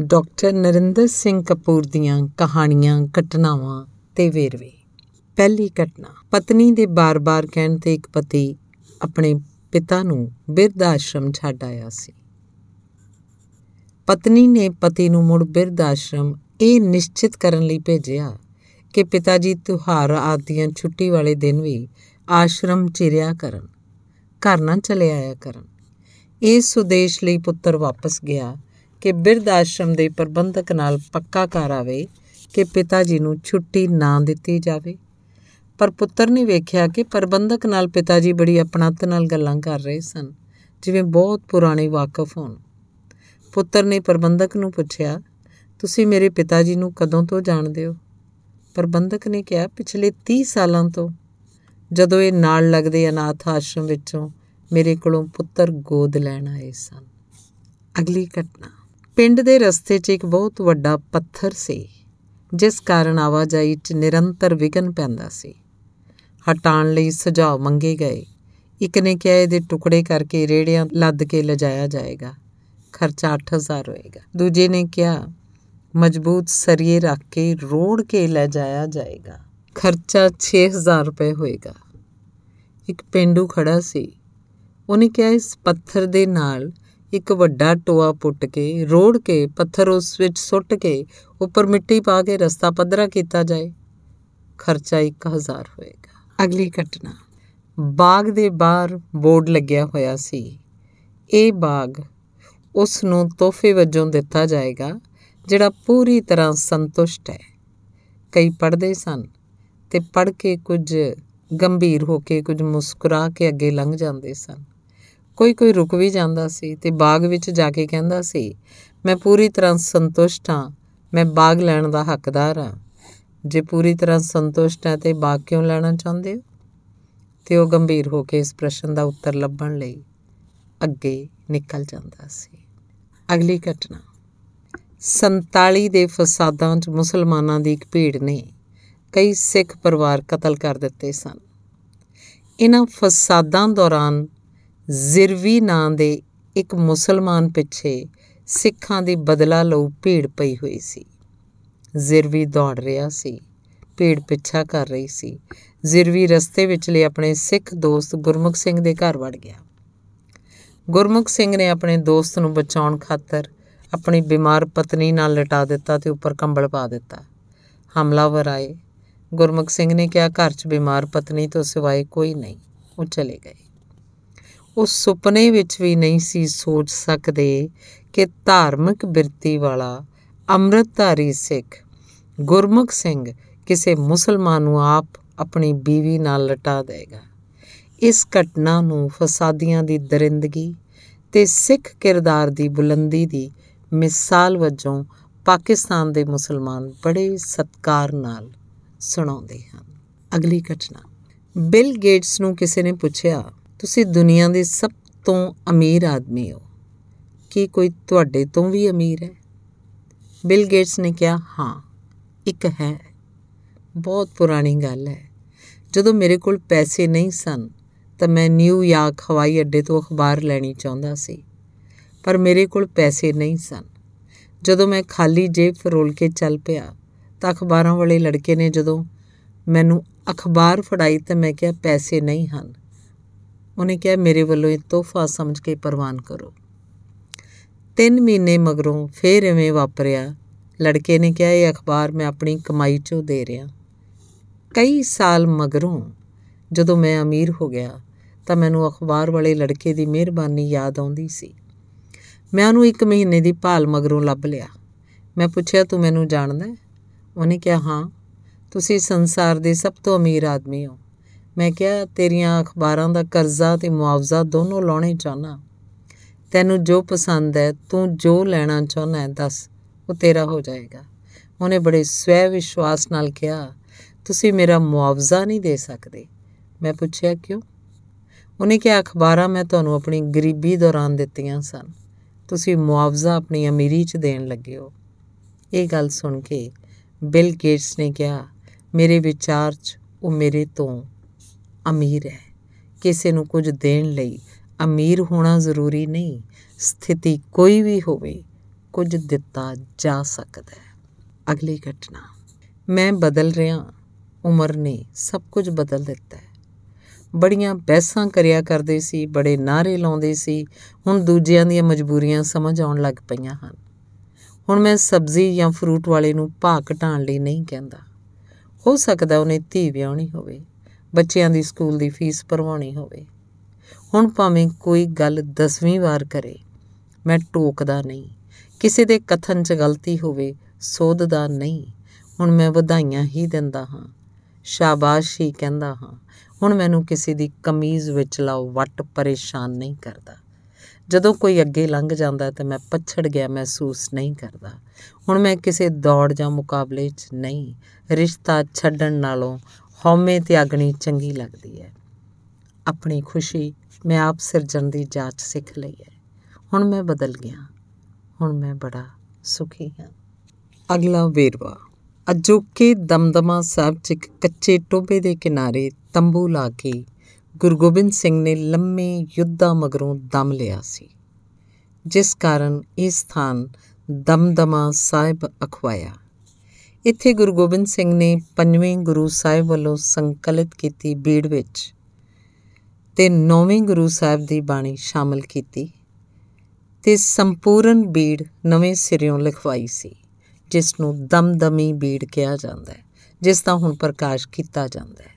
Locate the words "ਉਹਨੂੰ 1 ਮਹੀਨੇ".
252.68-253.40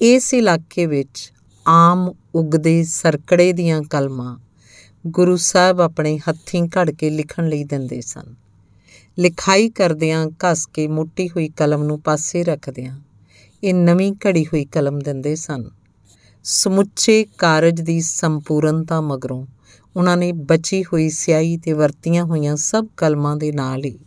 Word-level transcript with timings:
ਇਸ 0.00 0.34
ਇਲਾਕੇ 0.34 0.86
ਵਿੱਚ 0.86 1.32
ਆਮ 1.66 2.12
ਉਗਦੇ 2.34 2.84
ਸਰਕੜੇ 2.84 3.52
ਦੀਆਂ 3.52 3.82
ਕਲਮਾਂ 3.82 4.38
ਗੁਰੂ 5.06 5.36
ਸਾਹਿਬ 5.36 5.80
ਆਪਣੇ 5.80 6.18
ਹੱਥੀਂ 6.18 6.68
ਘੜ 6.68 6.90
ਕੇ 6.90 7.10
ਲਿਖਣ 7.10 7.48
ਲਈ 7.48 7.64
ਦਿੰਦੇ 7.64 8.00
ਸਨ। 8.00 8.34
ਲਿਖਾਈ 9.18 9.68
ਕਰਦਿਆਂ 9.68 10.26
ਘਸ 10.26 10.66
ਕੇ 10.66 10.86
ਮੋਟੀ 10.88 11.28
ਹੋਈ 11.28 11.48
ਕਲਮ 11.48 11.82
ਨੂੰ 11.82 12.00
ਪਾਸੇ 12.00 12.44
ਰੱਖਦਿਆਂ 12.44 13.00
ਇਹ 13.64 13.74
ਨਵੀਂ 13.74 14.12
ਘੜੀ 14.12 14.44
ਹੋਈ 14.46 14.64
ਕਲਮ 14.64 14.98
ਦਿੰਦੇ 14.98 15.34
ਸਨ। 15.36 15.70
ਸਮੁੱਚੇ 16.44 17.26
ਕਾਰਜ 17.38 17.80
ਦੀ 17.80 18.00
ਸੰਪੂਰਨਤਾ 18.00 19.00
ਮਗਰੋਂ 19.00 19.46
ਉਹਨਾਂ 19.96 20.16
ਨੇ 20.16 20.32
ਬਚੀ 20.32 20.84
ਹੋਈ 20.84 21.08
ਸਿਆਹੀ 21.10 21.56
ਤੇ 21.56 21.72
ਵਰਤੀਆਂ 21.72 22.24
ਹੋਈਆਂ 22.24 22.56
ਸਭ 22.56 22.86
ਕਲਮਾਂ 22.96 23.36
ਦੇ 23.36 23.52
ਨਾਲ 23.52 23.84
ਹੀ 23.84 23.98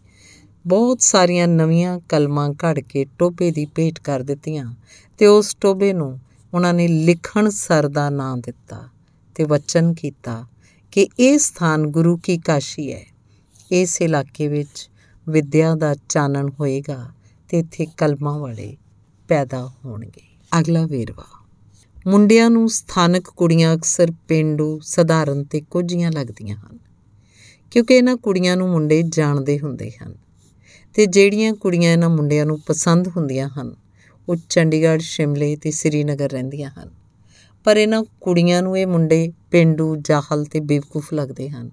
ਬਹੁਤ 0.67 1.01
ਸਾਰੀਆਂ 1.01 1.47
ਨਵੀਆਂ 1.47 1.99
ਕਲਮਾਂ 2.09 2.49
ਘੜ 2.49 2.79
ਕੇ 2.79 3.05
ਟੋਬੇ 3.19 3.51
ਦੀ 3.51 3.65
ਭੇਟ 3.65 3.99
ਕਰ 3.99 4.19
ਦਿੱਤੀਆਂ 4.19 4.73
ਤੇ 5.17 5.25
ਉਸ 5.25 5.55
ਟੋਬੇ 5.61 5.93
ਨੂੰ 5.93 6.19
ਉਹਨਾਂ 6.53 6.73
ਨੇ 6.73 6.87
ਲਿਖਣ 6.87 7.49
ਸਰ 7.49 7.87
ਦਾ 7.87 8.09
ਨਾਂ 8.09 8.37
ਦਿੱਤਾ 8.37 8.89
ਤੇ 9.35 9.43
ਵਚਨ 9.43 9.93
ਕੀਤਾ 9.93 10.45
ਕਿ 10.91 11.07
ਇਹ 11.19 11.37
ਸਥਾਨ 11.37 11.87
ਗੁਰੂ 11.87 12.17
ਕੀ 12.17 12.37
ਕਾਸ਼ੀ 12.37 12.93
ਹੈ। 12.93 13.05
ਇਸ 13.71 14.01
ਇਲਾਕੇ 14.01 14.47
ਵਿੱਚ 14.47 14.89
ਵਿਦਿਆ 15.27 15.73
ਦਾ 15.75 15.95
ਚਾਨਣ 16.09 16.49
ਹੋਏਗਾ 16.59 17.03
ਤੇ 17.49 17.59
ਇੱਥੇ 17.59 17.85
ਕਲਮਾਂ 17.97 18.37
ਵਾਲੇ 18.39 18.75
ਪੈਦਾ 19.29 19.65
ਹੋਣਗੇ। 19.85 20.21
ਅਗਲਾ 20.51 20.85
ਵੇਰਵਾ। 20.85 21.25
ਮੁੰਡਿਆਂ 22.07 22.49
ਨੂੰ 22.49 22.69
ਸਥਾਨਕ 22.69 23.29
ਕੁੜੀਆਂ 23.29 23.75
ਅਕਸਰ 23.75 24.11
ਪਿੰਡੂ, 24.27 24.79
ਸਧਾਰਨ 24.79 25.43
ਤੇ 25.43 25.61
ਕੁਝੀਆਂ 25.61 26.11
ਲੱਗਦੀਆਂ 26.11 26.57
ਹਨ, 26.57 26.77
ਕਿਉਂਕਿ 27.71 27.97
ਇਹਨਾਂ 27.97 28.15
ਕੁੜੀਆਂ 28.17 28.55
ਨੂੰ 28.57 28.69
ਮੁੰਡੇ 28.69 29.01
ਜਾਣਦੇ 29.07 29.59
ਹੁੰਦੇ 29.59 29.91
ਹਨ 29.91 30.15
ਤੇ 30.93 31.05
ਜਿਹੜੀਆਂ 31.05 31.53
ਕੁੜੀਆਂ 31.53 31.91
ਇਹਨਾਂ 31.93 32.09
ਮੁੰਡਿਆਂ 32.09 32.45
ਨੂੰ 32.45 32.59
ਪਸੰਦ 32.59 33.07
ਹੁੰਦੀਆਂ 33.07 33.49
ਹਨ, 33.49 33.75
ਉਹ 34.29 34.35
ਚੰਡੀਗੜ੍ਹ, 34.49 35.01
ਸ਼ਿਮਲੇ 35.01 35.55
ਤੇ 35.55 35.71
ਸ੍ਰੀਨਗਰ 35.71 36.29
ਰਹਿੰਦੀਆਂ 36.29 36.69
ਹਨ। 36.69 36.89
ਪਰ 37.63 37.77
ਇਹਨਾਂ 37.77 38.03
ਕੁੜੀਆਂ 38.21 38.61
ਨੂੰ 38.61 38.77
ਇਹ 38.77 38.87
ਮੁੰਡੇ 38.87 39.31
ਪਿੰਡੂ, 39.51 39.95
ਜਾਹਲ 39.95 40.45
ਤੇ 40.45 40.59
ਬੇਵਕੂਫ 40.59 41.13
ਲੱਗਦੇ 41.13 41.49
ਹਨ 41.49 41.69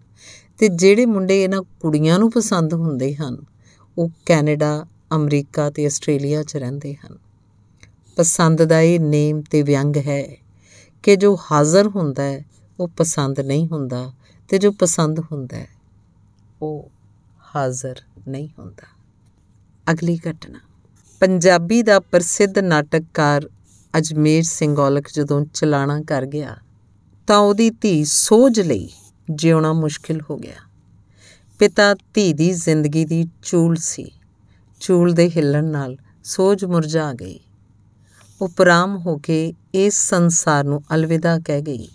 ਤੇ 0.58 0.68
ਜਿਹੜੇ 0.68 1.06
ਮੁੰਡੇ 1.06 1.42
ਇਹਨਾਂ 1.44 1.62
ਕੁੜੀਆਂ 1.80 2.18
ਨੂੰ 2.18 2.30
ਪਸੰਦ 2.30 2.74
ਹੁੰਦੇ 2.74 3.14
ਹਨ, 3.14 3.36
ਉਹ 3.98 4.10
ਕੈਨੇਡਾ, 4.26 4.86
ਅਮਰੀਕਾ 5.14 5.70
ਤੇ 5.70 5.86
ਆਸਟ੍ਰੇਲੀਆ 5.86 6.42
'ਚ 6.42 6.56
ਰਹਿੰਦੇ 6.56 6.94
ਹਨ। 6.94 7.16
ਪਸੰਦ 8.16 8.62
ਦਾ 8.62 8.80
ਇਹ 8.80 9.00
ਨੇਮ 9.00 9.40
ਤੇ 9.40 9.62
ਵਿਅੰਗ 9.62 9.96
ਹੈ 9.96 10.22
ਕਿ 11.02 11.16
ਜੋ 11.16 11.36
ਹਾਜ਼ਰ 11.52 11.88
ਹੁੰਦਾ 11.88 12.22
ਹੈ, 12.22 12.44
ਉਹ 12.80 12.88
ਪਸੰਦ 12.88 13.40
ਨਹੀਂ 13.40 13.68
ਹੁੰਦਾ 13.68 14.12
ਤੇ 14.48 14.58
ਜੋ 14.58 14.72
ਪਸੰਦ 14.72 15.20
ਹੁੰਦਾ 15.20 15.56
ਹੈ, 15.56 15.68
ਉਹ 16.62 16.90
ਹਾਜ਼ਰ 17.56 18.00
ਨਹੀਂ 18.28 18.48
ਹੁੰਦਾ। 18.58 18.86
ਅਗਲੀ 19.92 20.18
ਘਟਨਾ। 20.30 20.60
ਪੰਜਾਬੀ 21.20 21.82
ਦਾ 21.82 21.98
ਪ੍ਰਸਿੱਧ 22.00 22.58
ਨਾਟਕਕਾਰ 22.58 23.48
ਅਜਮੇਰ 23.94 24.42
ਸਿੰਘ 24.42 24.76
ਔਲਖ 24.78 25.08
ਜਦੋਂ 25.14 25.44
ਚਲਾਣਾ 25.54 26.00
ਕਰ 26.00 26.26
ਗਿਆ, 26.26 26.56
ਤਾਂ 27.28 27.38
ਉਹਦੀ 27.38 27.70
ਧੀ 27.70 28.04
ਸੋਝ 28.04 28.60
ਲਈ 28.60 28.88
ਜਿਉਣਾ 29.30 29.72
ਮੁਸ਼ਕਿਲ 29.72 30.20
ਹੋ 30.30 30.36
ਗਿਆ। 30.36 30.56
ਪਿਤਾ 31.58 31.94
ਧੀ 31.94 32.32
ਦੀ 32.32 32.52
ਜ਼ਿੰਦਗੀ 32.52 33.04
ਦੀ 33.04 33.28
ਚੂਲ 33.42 33.76
ਸੀ। 33.76 34.12
ਚੂਲ 34.80 35.12
ਦੇ 35.12 35.30
ਹਿੱਲਣ 35.30 35.64
ਨਾਲ 35.64 35.96
ਸੋਝ 36.24 36.64
ਮੁਰਝਾ 36.64 37.12
ਗਈ। 37.12 37.40
ਉਪਰਾਮ 38.42 38.96
ਹੋ 38.96 39.16
ਕੇ 39.16 39.54
ਇਸ 39.74 40.08
ਸੰਸਾਰ 40.08 40.64
ਨੂੰ 40.64 40.82
ਅਲਵਿਦਾ 40.94 41.38
ਕਹਿ 41.38 41.60
ਗਈ 41.62 41.88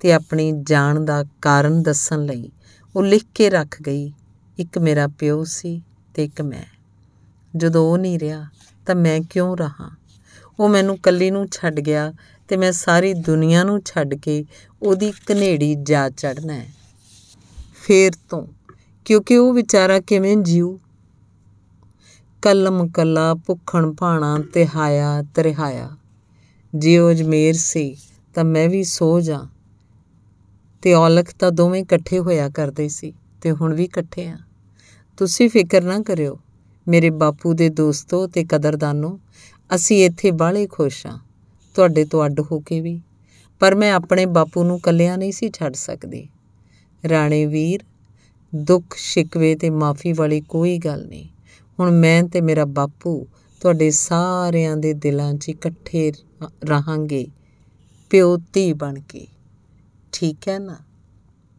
ਤੇ 0.00 0.12
ਆਪਣੀ 0.12 0.52
ਜਾਣ 0.62 1.04
ਦਾ 1.04 1.24
ਕਾਰਨ 1.42 1.82
ਦੱਸਣ 1.82 2.24
ਲਈ 2.24 2.50
ਉਹ 2.96 3.02
ਲਿਖ 3.02 3.24
ਕੇ 3.34 3.50
ਰੱਖ 3.50 3.82
ਗਈ, 3.82 4.12
ਇੱਕ 4.58 4.78
ਮੇਰਾ 4.78 5.08
ਪਿਓ 5.08 5.44
ਸੀ 5.44 5.82
ਤੇ 6.14 6.24
ਇੱਕ 6.24 6.42
ਮੈਂ। 6.42 6.64
ਜਦੋਂ 7.56 7.92
ਉਹ 7.92 7.98
ਨਹੀਂ 7.98 8.18
ਰਿਹਾ 8.18 8.46
ਤਾਂ 8.86 8.94
ਮੈਂ 8.94 9.20
ਕਿਉਂ 9.20 9.56
ਰਹਾ? 9.56 9.90
ਉਹ 10.60 10.68
ਮੈਨੂੰ 10.68 10.98
ਕੱਲੀ 10.98 11.30
ਨੂੰ 11.30 11.48
ਛੱਡ 11.52 11.80
ਗਿਆ 11.80 12.12
ਤੇ 12.48 12.56
ਮੈਂ 12.56 12.72
ਸਾਰੀ 12.72 13.14
ਦੁਨੀਆ 13.14 13.64
ਨੂੰ 13.64 13.82
ਛੱਡ 13.84 14.14
ਕੇ 14.14 14.44
ਉਹਦੀ 14.82 15.12
ਕਨੇੜੀ 15.26 15.74
ਜਾ 15.74 16.10
ਚੜਨਾ 16.10 16.52
ਹੈ। 16.52 16.72
ਫੇਰ 17.82 18.12
ਤੋਂ, 18.28 18.46
ਕਿਉਂਕਿ 19.04 19.36
ਉਹ 19.36 19.54
ਵਿਚਾਰਾ 19.54 20.00
ਕਿਵੇਂ 20.00 20.36
ਜੀਉ 20.36 20.78
ਕਲਮ 22.42 22.88
ਕੱਲਾ, 22.88 23.34
ਭੁੱਖਣ 23.34 23.92
ਭਾਣਾ, 23.92 24.38
ਤਿਹਾਇਆ, 24.54 25.22
ਤਰਿਹਾਇਆ। 25.34 25.90
ਜਿਉ 26.74 27.10
ਅਜਮੇਰ 27.10 27.54
ਸੀ, 27.54 27.96
ਤਾਂ 28.34 28.44
ਮੈਂ 28.44 28.68
ਵੀ 28.68 28.84
ਸੋ 28.84 29.20
ਜਾ। 29.20 29.46
ਤੇ 30.82 30.94
ਔਲਖ 30.94 31.34
ਤਾਂ 31.38 31.52
ਦੋਵੇਂ 31.52 31.82
ਇਕੱਠੇ 31.82 32.18
ਹੋਇਆ 32.18 32.48
ਕਰਦੇ 32.48 32.88
ਸੀ, 32.88 33.12
ਤੇ 33.42 33.52
ਹੁਣ 33.52 33.74
ਵੀ 33.74 33.84
ਇਕੱਠੇ 33.84 34.28
ਆ। 34.28 34.38
ਤੁਸੀਂ 35.16 35.50
ਫਿਕਰ 35.50 35.82
ਨਾ 35.82 36.02
ਕਰਿਓ, 36.02 36.38
ਮੇਰੇ 36.88 37.10
ਬਾਪੂ 37.10 37.54
ਦੇ 37.54 37.68
ਦੋਸਤੋ 37.68 38.26
ਤੇ 38.26 38.44
ਕਦਰਦਾਨੋ, 38.44 39.20
ਅਸੀਂ 39.74 40.04
ਇੱਥੇ 40.04 40.30
ਬਾਹਲੇ 40.30 40.66
ਖੁਸ਼ 40.66 41.06
ਆ 41.06 41.18
ਤੁਹਾਡੇ 41.76 42.04
ਤੋਂ 42.04 42.26
ਅੱਡ 42.26 42.40
ਹੋ 42.40 42.60
ਕੇ 42.60 42.80
ਵੀ, 42.80 43.00
ਪਰ 43.60 43.74
ਮੈਂ 43.74 43.92
ਆਪਣੇ 43.92 44.26
ਬਾਪੂ 44.26 44.64
ਨੂੰ 44.64 44.80
ਕੱਲਿਆਂ 44.80 45.18
ਨਹੀਂ 45.18 45.32
ਸੀ 45.32 45.50
ਛੱਡ 45.50 45.74
ਸਕਦੀ। 45.74 46.28
ਰਾਣੇ 47.08 47.46
ਵੀਰ, 47.46 47.84
ਦੁੱਖ, 48.54 48.96
ਸ਼ਿਕਵੇ 48.96 49.54
ਤੇ 49.54 49.70
ਮਾਫੀ 49.70 50.12
ਵਾਲੀ 50.12 50.40
ਕੋਈ 50.40 50.78
ਗੱਲ 50.78 51.06
ਨਹੀਂ। 51.06 51.28
ਹੁਣ 51.80 51.90
ਮੈਂ 51.90 52.22
ਤੇ 52.24 52.40
ਮੇਰਾ 52.40 52.64
ਬਾਪੂ 52.64 53.26
ਤੁਹਾਡੇ 53.60 53.90
ਸਾਰਿਆਂ 53.90 54.76
ਦੇ 54.76 54.92
ਦਿਲਾਂ 54.92 55.34
'ਚ 55.34 55.48
ਇਕੱਠੇ 55.48 56.12
ਰਹਾਂਗੇ। 56.64 57.26
ਪਿਓ 58.10 58.36
ਧੀ 58.36 58.72
ਬਣ 58.72 59.00
ਕੇ। 59.00 59.26
ਠੀਕ 60.12 60.48
ਹੈ 60.48 60.58
ਨਾ? 60.58 60.76